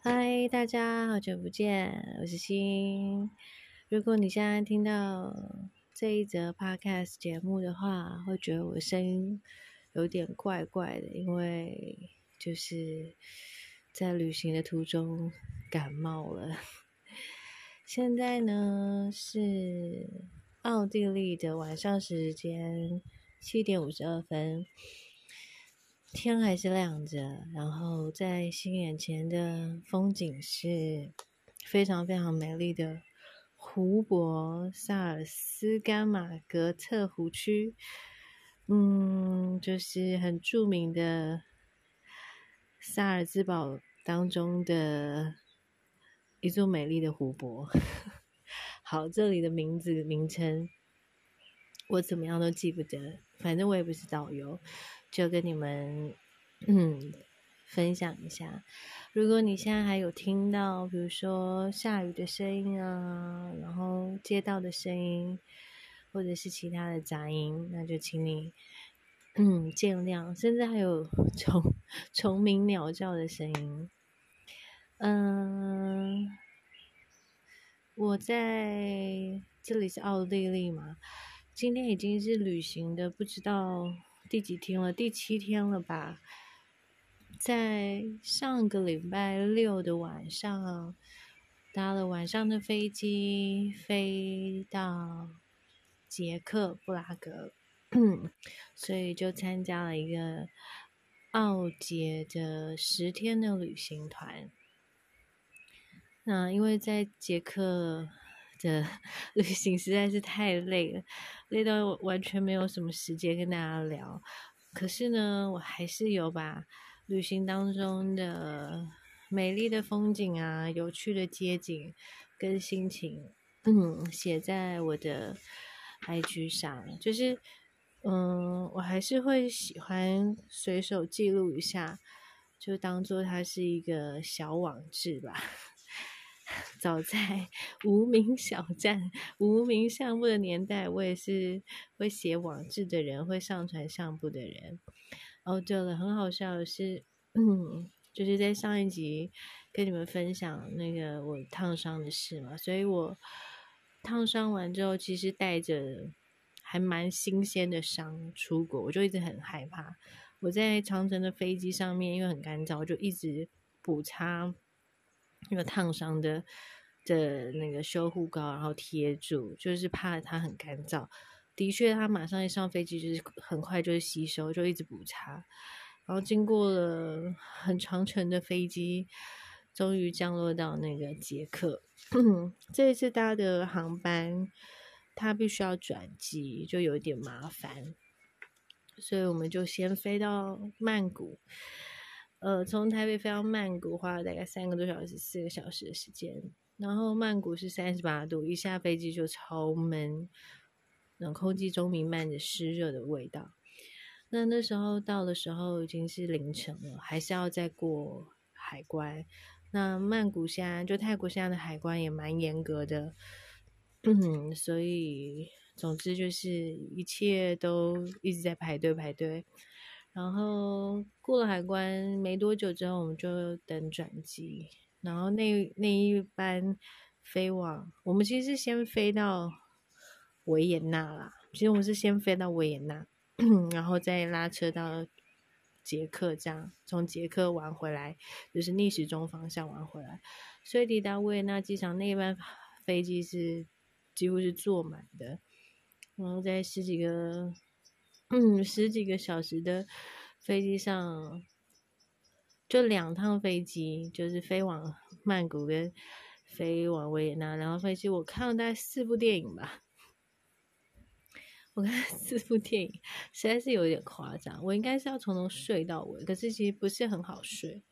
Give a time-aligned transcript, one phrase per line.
[0.00, 3.28] 嗨，大家好久不见，我是心。
[3.88, 5.34] 如果你现在听到
[5.92, 9.42] 这一则 podcast 节目的话，会觉得我的声音
[9.94, 11.98] 有点怪怪的，因为
[12.38, 13.16] 就是
[13.92, 15.32] 在旅行的途中
[15.68, 16.56] 感冒了。
[17.84, 20.08] 现在呢是
[20.62, 23.02] 奥地利的晚上时间
[23.42, 24.64] 七点五十二分。
[26.12, 27.18] 天还是亮着，
[27.54, 31.12] 然后在心眼前的风景是
[31.66, 33.02] 非常非常美丽的
[33.54, 37.74] 湖泊——萨尔斯甘马格特湖区。
[38.66, 41.42] 嗯，就是很著名的
[42.80, 45.34] 萨尔兹堡当中的
[46.40, 47.68] 一座美丽的湖泊。
[48.82, 50.68] 好，这里的名字名称
[51.90, 54.60] 我怎么样都记不得，反正我也不是导游。
[55.10, 56.14] 就跟你们
[56.66, 57.12] 嗯
[57.66, 58.64] 分享一下，
[59.12, 65.38] 如果你现在还有听到，比如说下雨的声音啊，然后街道的声音，
[66.12, 68.52] 或者是其他的杂音，那就请你
[69.36, 71.74] 嗯见谅，甚至还有 虫
[72.12, 73.90] 虫鸣鸟叫的声音。
[74.98, 76.28] 嗯，
[77.94, 80.96] 我在这里是奥地利嘛，
[81.52, 83.84] 今天已经是旅行的，不知道。
[84.28, 84.92] 第几天了？
[84.92, 86.20] 第七天了吧？
[87.38, 90.94] 在上个礼拜六的晚上，
[91.72, 95.40] 搭了晚上的飞机飞到
[96.06, 97.54] 捷克布拉格，
[98.76, 100.48] 所以就参加了一个
[101.30, 104.50] 奥捷的十天的旅行团。
[106.24, 108.08] 那因为在捷克。
[108.62, 108.86] 的
[109.34, 111.02] 旅行实在是太累了，
[111.48, 114.22] 累到完全没有什么时间跟大家聊。
[114.72, 116.64] 可是呢，我还是有把
[117.06, 118.86] 旅行当中的
[119.30, 121.94] 美丽的风景啊、有趣的街景
[122.38, 123.32] 跟心情，
[123.64, 125.36] 嗯，写在我的
[126.06, 126.98] IG 上。
[127.00, 127.38] 就是，
[128.04, 131.98] 嗯，我还是会喜欢随手记录一下，
[132.58, 135.34] 就当做它是一个小网志吧。
[136.80, 137.48] 早在
[137.84, 141.62] 无名小站、无名相簿的年代，我也是
[141.96, 144.78] 会写网志的人，会上传相簿的人。
[145.44, 147.04] 哦，对了，很好笑的是，
[148.12, 149.32] 就是在上一集
[149.72, 153.18] 跟你们分享那个我烫伤的事嘛，所以我
[154.02, 156.10] 烫伤完之后，其实带着
[156.62, 159.96] 还蛮新鲜的伤出国，我就一直很害怕。
[160.40, 163.48] 我在长城的飞机上面，因为很干燥，就一直
[163.80, 164.54] 补擦。
[165.50, 166.44] 那个烫伤的
[167.04, 171.08] 的那个修护膏，然后贴住，就是怕它很干燥。
[171.56, 175.44] 的确，它马上一上飞机，就是很快就会吸收，就一直补擦。
[176.06, 179.08] 然后经过了很长程的飞机，
[179.74, 181.82] 终于降落到那个捷克。
[182.72, 184.46] 这一次搭的航班，
[185.16, 187.94] 它必须要转机，就有点麻烦，
[188.96, 191.40] 所以我们就先飞到曼谷。
[192.40, 196.42] 呃，从台北飞到曼谷花了大概三个多小时、四个小时的时间。
[196.76, 200.28] 然后曼谷是三十八度，一下飞机就超闷，
[201.16, 203.50] 那空气中弥漫着湿热的味道。
[204.30, 209.24] 那那时候到的时候已经是凌晨了，还是要再过海关。
[209.72, 213.14] 那曼谷现在就泰国现在的海关也蛮严格的，
[214.02, 219.44] 嗯，所以总之就是一切都一直在排队排队。
[220.12, 224.66] 然后过了海关没多久之后，我们就等转机。
[225.00, 226.76] 然后那那一班
[227.22, 229.48] 飞往我们其实是先飞到
[230.44, 231.34] 维也纳啦。
[231.52, 233.06] 其实我们是先飞到维也纳，
[233.70, 235.06] 然后再拉车到
[235.84, 238.16] 捷克，这样从捷克玩回来，
[238.52, 240.20] 就是逆时钟方向玩回来。
[240.64, 242.36] 所以抵达维也纳机场那一班
[242.84, 243.66] 飞机是
[244.16, 245.38] 几乎是坐满的，
[246.16, 247.52] 然后在十几个。
[248.30, 249.86] 嗯，十几个小时的
[250.38, 251.42] 飞机上，
[252.68, 255.90] 就两趟飞机，就是飞往曼谷跟
[256.44, 257.56] 飞往维也纳。
[257.56, 259.82] 然后飞机我看了大概四部电影吧，
[261.72, 263.00] 我看四部电影
[263.32, 264.62] 实在是有点夸张。
[264.62, 267.82] 我应该是要从头睡到尾，可是其实不是很好睡。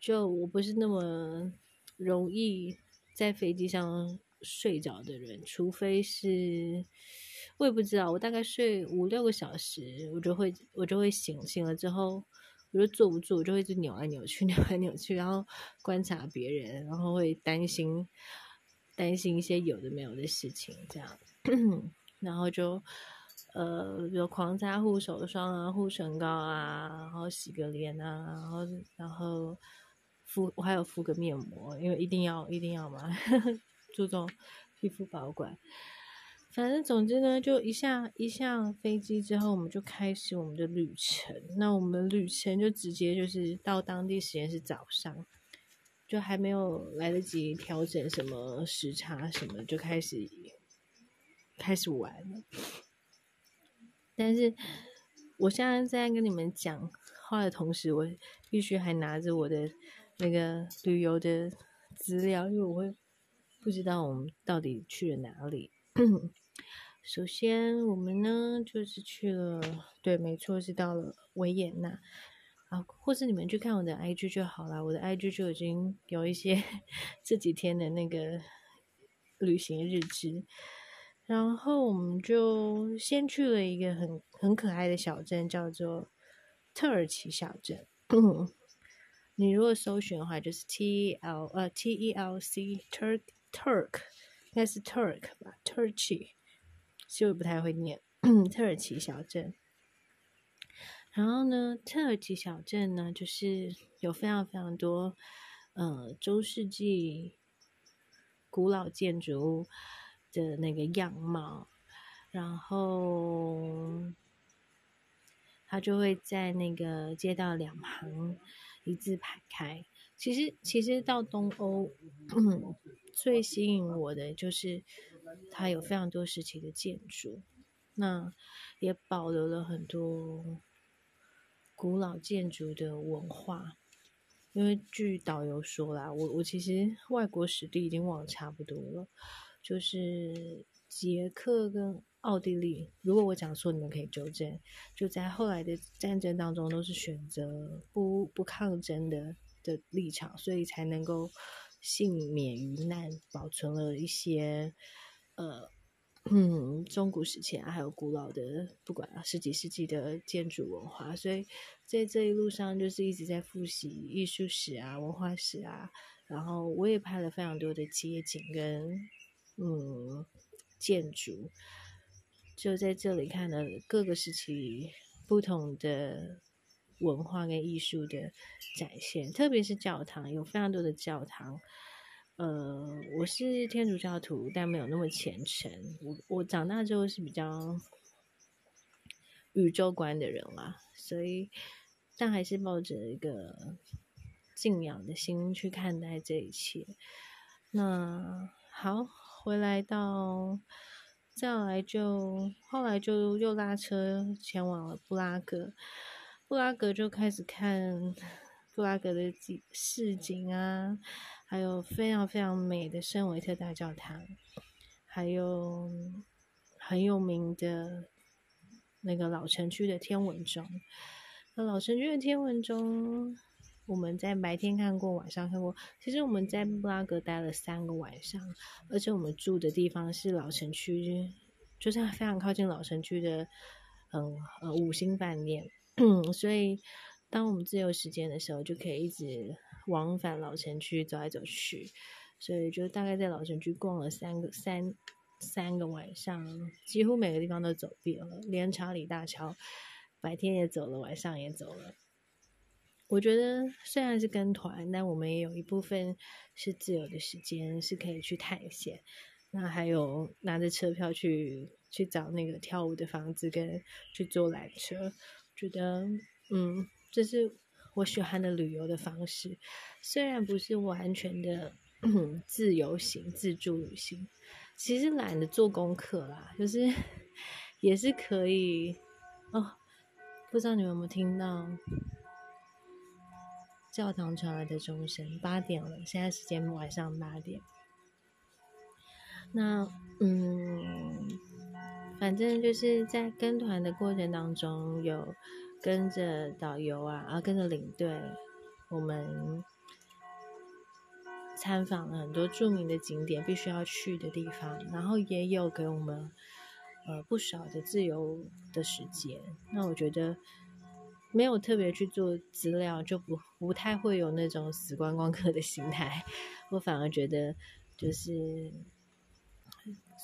[0.00, 1.52] 就我不是那么
[1.96, 2.78] 容易
[3.16, 6.86] 在飞机上睡着的人，除非是。
[7.58, 12.24] 我也不知道，我大概睡五六个小时，我就会我就会醒，醒了之后
[12.70, 15.44] 我就坐不住，我就会一直扭来扭去， 扭来扭去，然后
[15.82, 18.08] 观察别人，然后会担心
[18.94, 21.18] 担心一些有的没有的事情，这样，
[22.20, 22.82] 然后就
[23.54, 28.58] 呃，比如狂擦护手霜啊、护唇膏啊，然后洗个脸啊，然后
[28.96, 29.58] 然后
[30.24, 33.10] 敷我还有敷个面膜，因为一定要一定要嘛，
[33.96, 34.28] 注重
[34.76, 35.58] 皮肤保管。
[36.50, 41.36] 反正总之呢，就一下一下飞机之后，我们就开始我们的旅程。
[41.58, 45.26] 那我们旅程就直接就是到当地时间是早上，
[46.06, 50.16] 就还没有来得及调整什么时差什么，就开始
[51.58, 52.42] 开始玩了。
[54.16, 54.54] 但是
[55.36, 56.90] 我现在在跟你们讲
[57.28, 58.04] 话的同时，我
[58.50, 59.70] 必须还拿着我的
[60.18, 61.52] 那个旅游的
[61.94, 62.96] 资料，因为我会
[63.62, 65.70] 不知道我们到底去了哪里。
[67.02, 69.60] 首先，我们呢就是去了，
[70.02, 71.98] 对，没错，是到了维也纳
[72.68, 72.84] 啊。
[72.86, 76.62] 或是你们去看我的 IG 就好了，我的 IG 就已经有一些
[77.24, 78.40] 这几天的那个
[79.38, 80.44] 旅行日志。
[81.24, 86.10] 然后我们就先去了一个很很可爱的小镇，叫做
[86.72, 87.86] 特尔奇小镇。
[89.34, 94.00] 你如果搜寻的话，就是 T L 呃 T E L C Turk Turk。
[94.58, 96.30] 应该是 Turk 吧，Turkey，
[97.06, 98.02] 其实不太会念。
[98.50, 99.54] 特尔奇小镇，
[101.12, 105.14] 然后呢，特尔奇小镇呢，就是有非常非常多，
[105.74, 107.36] 呃，中世纪
[108.50, 109.68] 古老建筑
[110.32, 111.68] 的那个样貌，
[112.32, 114.12] 然后
[115.66, 118.36] 它就会在那个街道两旁
[118.82, 119.84] 一字排开。
[120.18, 121.94] 其实，其实到东欧。
[123.14, 124.84] 最吸引我的就是
[125.50, 127.42] 它有非常多时期的建筑，
[127.94, 128.32] 那
[128.78, 130.62] 也保留了很多
[131.74, 133.76] 古老建筑的文化。
[134.52, 139.08] 因为据导游说啦，我我其实外国史地已经忘差不多了，
[139.62, 144.60] 就是捷克跟奥地利，如果我讲错，你们可以纠正。
[144.94, 149.34] 就在后来的战争当中，都是选择不不抗争的
[149.68, 151.30] 的立场，所以才能够。
[151.80, 154.74] 幸免于难，保存了一些
[155.36, 155.70] 呃，
[156.28, 161.14] 嗯，中古时期啊，还有古老的，不管啊，十几世纪的建筑文化。
[161.14, 161.46] 所以
[161.86, 165.88] 在这一路上，就是一直在复习艺术史啊、文化史啊。
[166.26, 168.90] 然后我也拍了非常多的街景跟
[169.56, 170.26] 嗯
[170.80, 171.48] 建筑，
[172.56, 174.90] 就在这里看了各个时期
[175.28, 176.40] 不同的。
[177.00, 178.32] 文化跟艺术的
[178.76, 181.60] 展现，特别是教堂，有非常多的教堂。
[182.36, 182.86] 呃，
[183.18, 185.70] 我是天主教徒，但没有那么虔诚。
[186.00, 187.80] 我我长大之后是比较
[189.54, 191.50] 宇宙观的人啦，所以
[192.16, 193.76] 但还是抱着一个
[194.54, 196.86] 敬仰的心去看待这一切。
[197.70, 199.04] 那好，
[199.42, 200.60] 回来到
[201.34, 205.72] 再来就后来就又拉车前往了布拉格。
[206.48, 208.14] 布拉格就开始看
[208.74, 210.98] 布拉格的景市景啊，
[211.44, 214.22] 还有非常非常美的圣维特大教堂，
[215.04, 215.90] 还有
[216.78, 218.08] 很有名的
[219.02, 220.66] 那个老城区的天文钟。
[221.54, 223.36] 那老城区的天文钟，
[223.84, 225.76] 我们在白天看过，晚上看过。
[226.00, 228.40] 其实我们在布拉格待了三个晚上，
[228.88, 231.28] 而且我们住的地方是老城区，
[231.78, 233.46] 就是非常靠近老城区的，
[234.14, 235.66] 嗯呃五星饭店。
[236.32, 236.80] 所以
[237.30, 239.56] 当我们自由时间的时候，就可以一直
[239.86, 241.90] 往返老城区走来走去。
[242.40, 244.94] 所以就大概在老城区逛了三个三
[245.40, 249.56] 三个晚上，几乎每个地方都走遍了，连查理大桥
[250.20, 251.94] 白天也走了，晚上也走了。
[253.08, 256.16] 我觉得虽然是跟团，但我们也有一部分
[256.54, 259.00] 是自由的时间，是可以去探险。
[259.50, 263.82] 那还有拿着车票去去找那个跳舞的房子，跟
[264.14, 265.12] 去坐缆车。
[265.58, 266.06] 觉得，
[266.50, 267.56] 嗯，这是
[267.94, 269.58] 我喜欢的旅游的方式，
[270.00, 271.74] 虽然不是完全的
[272.46, 274.28] 自由行、自助旅行，
[274.76, 276.88] 其实懒得做功课啦，就是
[277.80, 278.96] 也是可以。
[279.50, 279.72] 哦，
[280.52, 281.66] 不知道你们有没有听到
[283.90, 285.40] 教堂传来的钟声？
[285.40, 287.60] 八点了，现在时间晚上八点。
[289.52, 289.88] 那，
[290.20, 291.26] 嗯。
[292.20, 295.34] 反正就是在跟团的过程当中，有
[295.80, 298.20] 跟着导游啊，啊，跟着领队，
[298.90, 299.62] 我们
[301.56, 306.28] 参访了很多著名的景点，必须要去的地方，然后也有给我们
[307.06, 309.40] 呃不少的自由的时间。
[309.72, 310.36] 那我觉得
[311.32, 316.24] 没有特别去做资料，就不不太会有那种死观光客的心态。
[316.70, 317.54] 我反而觉得
[317.96, 318.72] 就是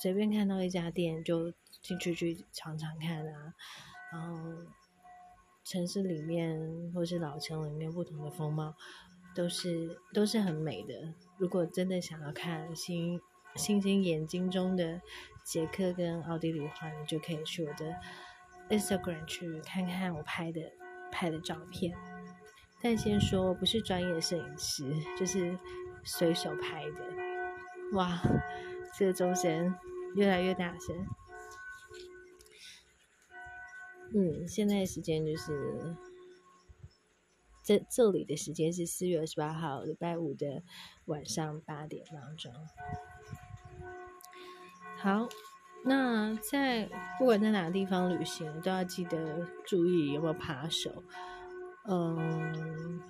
[0.02, 1.52] 随便看到一家店就。
[1.84, 3.54] 进去去尝尝看啊，
[4.10, 4.42] 然后
[5.64, 6.58] 城市里面
[6.94, 8.74] 或是老城里面不同的风貌，
[9.34, 11.14] 都是都是很美的。
[11.36, 13.20] 如果真的想要看星
[13.54, 14.98] 星星眼睛中的
[15.44, 17.94] 捷克跟奥地利的话，你就可以去我的
[18.70, 20.62] Instagram 去看看我拍的
[21.12, 21.94] 拍的照片。
[22.80, 25.58] 但先说，我不是专业摄影师，就是
[26.02, 27.92] 随手拍的。
[27.92, 28.18] 哇，
[28.98, 29.74] 这个钟声
[30.14, 31.06] 越来越大声。
[34.14, 35.96] 嗯，现在时间就是。
[37.66, 40.62] 这这里的时间是四月二十八号礼拜五的
[41.06, 42.52] 晚上八点当中。
[44.98, 45.26] 好，
[45.82, 51.02] 那在不管在哪个地方旅行，都要记得注意有没有扒手。
[51.88, 53.00] 嗯，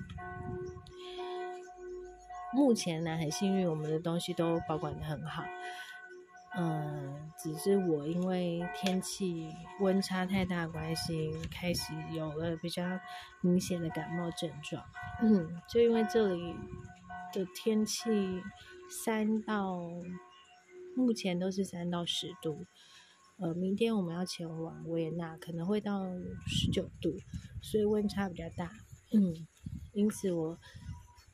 [2.52, 5.42] 目前呢很幸运，我们的东西都保管的很好。
[6.56, 9.48] 嗯，只是我因为天气
[9.80, 12.82] 温差太大关系，开始有了比较
[13.40, 14.84] 明显的感冒症状。
[15.20, 16.54] 嗯，就因为这里
[17.32, 18.42] 的天气
[18.88, 19.80] 三到
[20.96, 22.64] 目前都是三到十度，
[23.38, 26.04] 呃，明天我们要前往维也纳，可能会到
[26.46, 27.16] 十九度，
[27.60, 28.70] 所以温差比较大。
[29.12, 29.46] 嗯，
[29.92, 30.58] 因此我。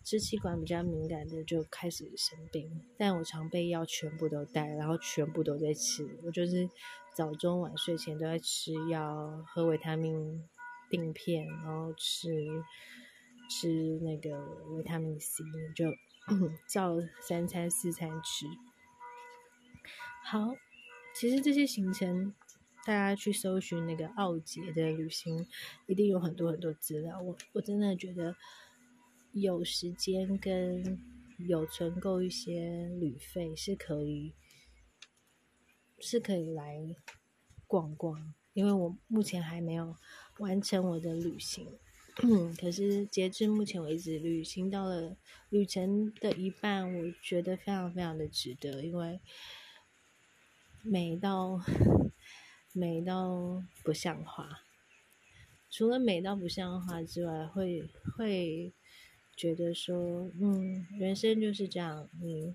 [0.02, 6.18] 支气管比较敏感的就开始生病，但我常备药全部都带，然后全部都在吃。
[6.24, 6.68] 我就是
[7.14, 10.48] 早中晚睡前都在吃药，喝维他命
[10.88, 12.28] 锭片，然后吃
[13.48, 14.42] 吃那个
[14.74, 15.44] 维他命 C，
[15.76, 15.84] 就
[16.66, 18.46] 照三餐四餐吃。
[20.24, 20.54] 好，
[21.14, 22.34] 其实这些行程
[22.86, 25.46] 大家去搜寻那个奥杰的旅行，
[25.86, 27.20] 一定有很多很多资料。
[27.20, 28.34] 我我真的觉得。
[29.32, 30.98] 有时间跟
[31.38, 34.34] 有存够一些旅费是可以，
[36.00, 36.96] 是可以来
[37.66, 38.34] 逛逛。
[38.52, 39.94] 因为我目前还没有
[40.38, 41.78] 完成我的旅行，
[42.58, 45.16] 可是截至目前为止，旅行到了
[45.50, 49.20] 旅程的一半，我觉得非常非常的值得，因为
[50.82, 51.60] 美到
[52.72, 54.62] 美到不像话。
[55.70, 58.74] 除了美到不像话之外，会会。
[59.40, 62.54] 觉得说，嗯，人生就是这样，你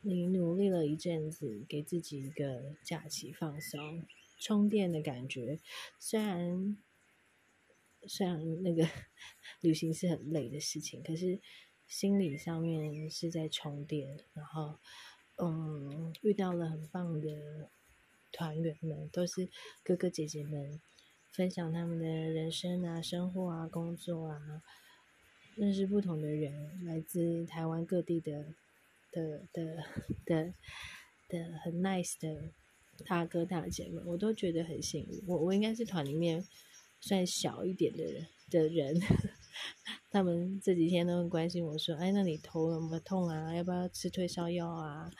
[0.00, 4.02] 你努力了一阵子，给自己一个假期放松、
[4.38, 5.60] 充电的感觉。
[5.98, 6.78] 虽然
[8.06, 8.88] 虽然那个
[9.60, 11.38] 旅行是很累的事情，可是
[11.86, 14.18] 心理上面是在充电。
[14.32, 14.78] 然后，
[15.36, 17.68] 嗯，遇到了很棒的
[18.32, 19.50] 团员们，都是
[19.84, 20.80] 哥哥姐姐们，
[21.32, 24.62] 分享他们的人生啊、生活啊、工作啊。
[25.56, 28.44] 认识不同的人，来自台湾各地的
[29.10, 29.76] 的的
[30.26, 30.52] 的
[31.28, 32.52] 的很 nice 的
[33.06, 35.22] 大哥大姐们，我都觉得很幸运。
[35.26, 36.44] 我我应该是团里面
[37.00, 39.00] 算小一点的人的人，
[40.12, 43.54] 他们这几天都很关心我说：“哎，那你头有没有痛啊？
[43.54, 45.10] 要不要吃退烧药啊？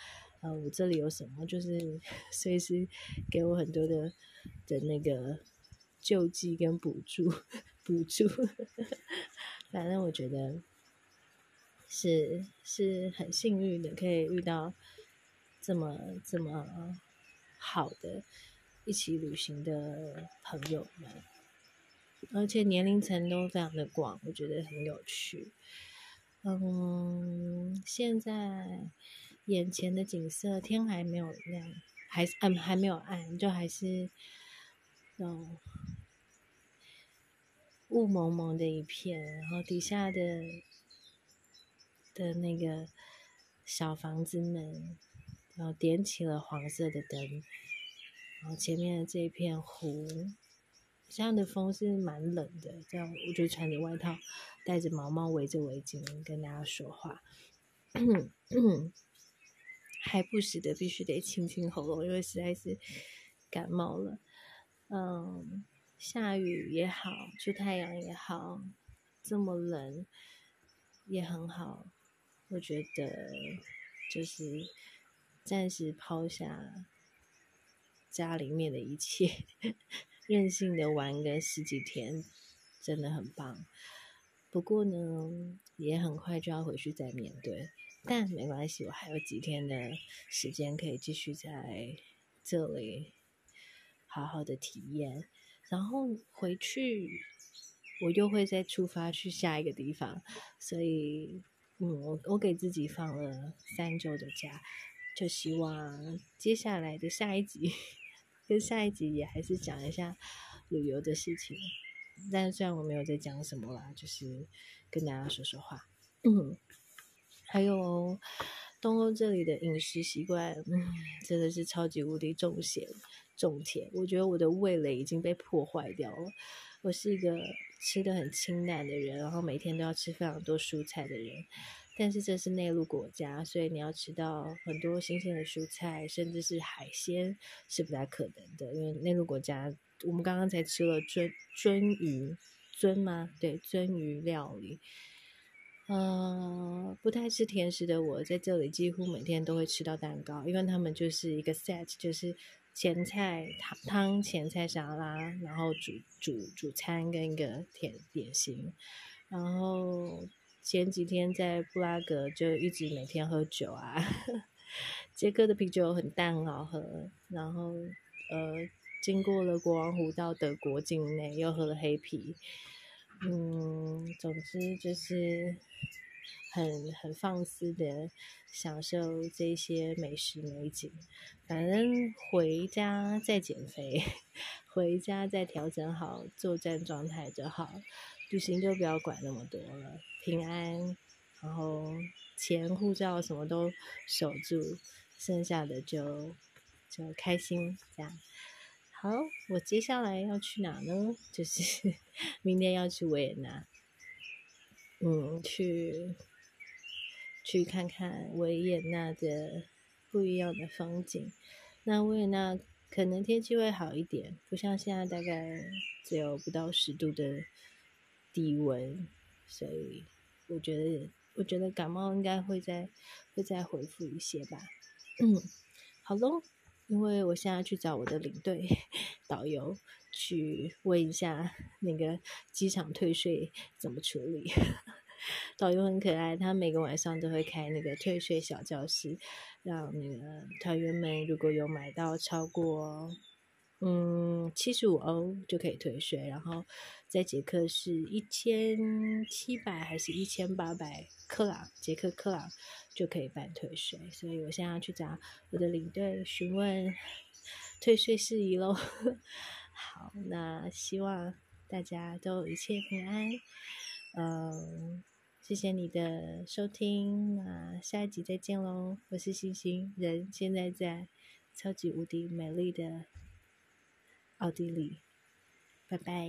[0.43, 1.47] 呃，我这里有什么？
[1.47, 1.99] 就是
[2.31, 2.87] 随时
[3.31, 4.13] 给我很多的
[4.67, 5.39] 的那个
[5.99, 7.33] 救济跟补助
[7.83, 8.29] 补助。”
[9.71, 10.61] 反正我觉得
[11.89, 14.73] 是是很幸运的，可以遇到
[15.61, 16.99] 这么这么
[17.59, 18.23] 好的
[18.85, 21.11] 一起旅行的朋友们，
[22.33, 25.53] 而且年龄层都非常的广，我觉得很有趣。
[26.43, 28.89] 嗯，现在
[29.47, 31.69] 眼前的景色，天还没有亮，
[32.09, 34.09] 还嗯还没有暗，就还是
[35.19, 35.59] 嗯。
[37.89, 40.21] 雾蒙蒙的一片，然后底下的
[42.13, 42.89] 的那个
[43.65, 44.99] 小房子们，
[45.55, 47.45] 然后点起了黄色的灯，
[48.43, 50.05] 然后前面的这一片湖，
[51.09, 54.17] 这样的风是蛮冷的，这样我就穿着外套，
[54.67, 57.23] 戴着毛毛，围着围巾跟大家说话，
[60.03, 62.81] 还不时的必须得清清喉咙，因为实在是
[63.49, 64.19] 感冒了，
[64.89, 65.65] 嗯。
[65.99, 68.63] 下雨也好，出太阳也好，
[69.23, 70.07] 这么冷
[71.07, 71.89] 也很好。
[72.49, 73.33] 我觉得
[74.13, 74.45] 就是
[75.43, 76.87] 暂时抛下
[78.11, 79.47] 家里面的一切，
[80.29, 82.23] 任性的玩个十几天，
[82.83, 83.67] 真的很棒。
[84.51, 87.71] 不过呢，也很快就要回去再面对，
[88.05, 89.75] 但没关系，我还有几天的
[90.29, 91.97] 时间可以继续在
[92.45, 93.15] 这里
[94.07, 95.29] 好好的体验。
[95.71, 97.11] 然后回去，
[98.05, 100.23] 我又会再出发去下一个地方，
[100.61, 101.43] 所以，
[101.79, 104.61] 嗯，我我给自己放了三周的假，
[105.17, 107.73] 就希望接下来的下一集
[108.47, 110.17] 跟下一集也还是讲一下
[110.69, 111.57] 旅游的事情，
[112.33, 114.47] 但虽然我没有在讲什么啦，就是
[114.91, 115.89] 跟大家说说话。
[116.23, 116.57] 嗯，
[117.49, 118.19] 还有
[118.81, 120.95] 东欧这里的饮食习惯，嗯，
[121.27, 122.89] 真的是超级无敌重咸
[123.37, 123.91] 种田。
[123.95, 126.31] 我觉得我的味蕾已经被破坏掉了。
[126.83, 127.37] 我是一个
[127.81, 131.33] 吃的很清淡的人，然后每天都要吃非常多蔬菜的人。
[131.99, 137.39] 但是这是内陆国家，所以你要吃到很多新鲜的蔬菜，甚至是海鲜
[137.69, 138.75] 是不太可能的。
[138.75, 139.75] 因为内陆国家，
[140.05, 142.37] 我们刚刚才吃了鳟鳟鱼，
[142.79, 143.31] 鳟吗？
[143.41, 144.79] 对，鳟鱼料理。
[145.89, 152.37] 呃，不太吃甜食的我，在这里几乎每天都会吃到蛋糕，因为他们就是一个 set，就是
[152.77, 158.75] 前菜汤汤前菜沙拉，然后主主主餐跟一个甜点心。
[159.29, 160.29] 然后
[160.63, 163.97] 前几天在布拉格就一直每天喝酒啊，
[165.17, 167.11] 捷克的啤酒很淡很好喝。
[167.29, 167.73] 然后
[168.31, 168.69] 呃，
[169.03, 172.37] 经过了国王湖到德国境内，又喝了黑啤。
[173.27, 175.57] 嗯，总之就是
[176.53, 178.11] 很很放肆的
[178.47, 180.93] 享受这些美食美景，
[181.47, 184.03] 反正回家再减肥，
[184.73, 187.71] 回家再调整好作战状态就好，
[188.31, 190.97] 旅行就不要管那么多了，平安，
[191.43, 191.93] 然后
[192.37, 193.71] 钱护照什么都
[194.07, 194.79] 守住，
[195.19, 196.35] 剩下的就
[196.89, 198.19] 就开心这样。
[198.99, 199.11] 好，
[199.51, 201.15] 我接下来要去哪呢？
[201.31, 201.95] 就是
[202.41, 203.67] 明天要去维也纳，
[205.01, 206.15] 嗯，去
[207.45, 209.65] 去看看维也纳的
[210.11, 211.33] 不一样的风景。
[211.85, 212.59] 那维也纳
[212.91, 215.71] 可能天气会好一点，不像现在大概
[216.05, 217.45] 只有不到十度的
[218.33, 219.07] 低温，
[219.47, 220.05] 所以
[220.49, 222.89] 我觉得我觉得感冒应该会再
[223.35, 224.59] 会再恢复一些吧。
[225.23, 225.37] 嗯，
[226.03, 226.43] 好喽。
[226.89, 228.69] 因为我现在去找我的领队
[229.27, 229.77] 导游
[230.17, 232.19] 去问一下那个
[232.51, 234.51] 机场退税怎么处理。
[235.59, 239.19] 导游很可爱，他每个晚上都会开那个退税小教室，
[239.63, 240.25] 让那个
[240.63, 243.11] 团员们如果有买到超过
[243.81, 246.65] 嗯七十五欧就可以退税，然后
[247.09, 248.79] 在捷克是一千
[249.29, 252.51] 七百还是一千八百克朗，捷克克朗。
[252.97, 255.19] 就可以办退税，所以我现在要去找
[255.51, 256.95] 我的领队询问
[257.79, 258.75] 退税事宜喽。
[259.79, 261.35] 好，那希望
[261.69, 263.29] 大家都一切平安。
[264.17, 265.05] 嗯，
[265.43, 268.97] 谢谢你的收听，那下一集再见喽。
[269.11, 271.09] 我是星星，人现在在
[271.55, 273.05] 超级无敌美丽的
[274.39, 275.03] 奥地利，
[275.87, 276.27] 拜拜。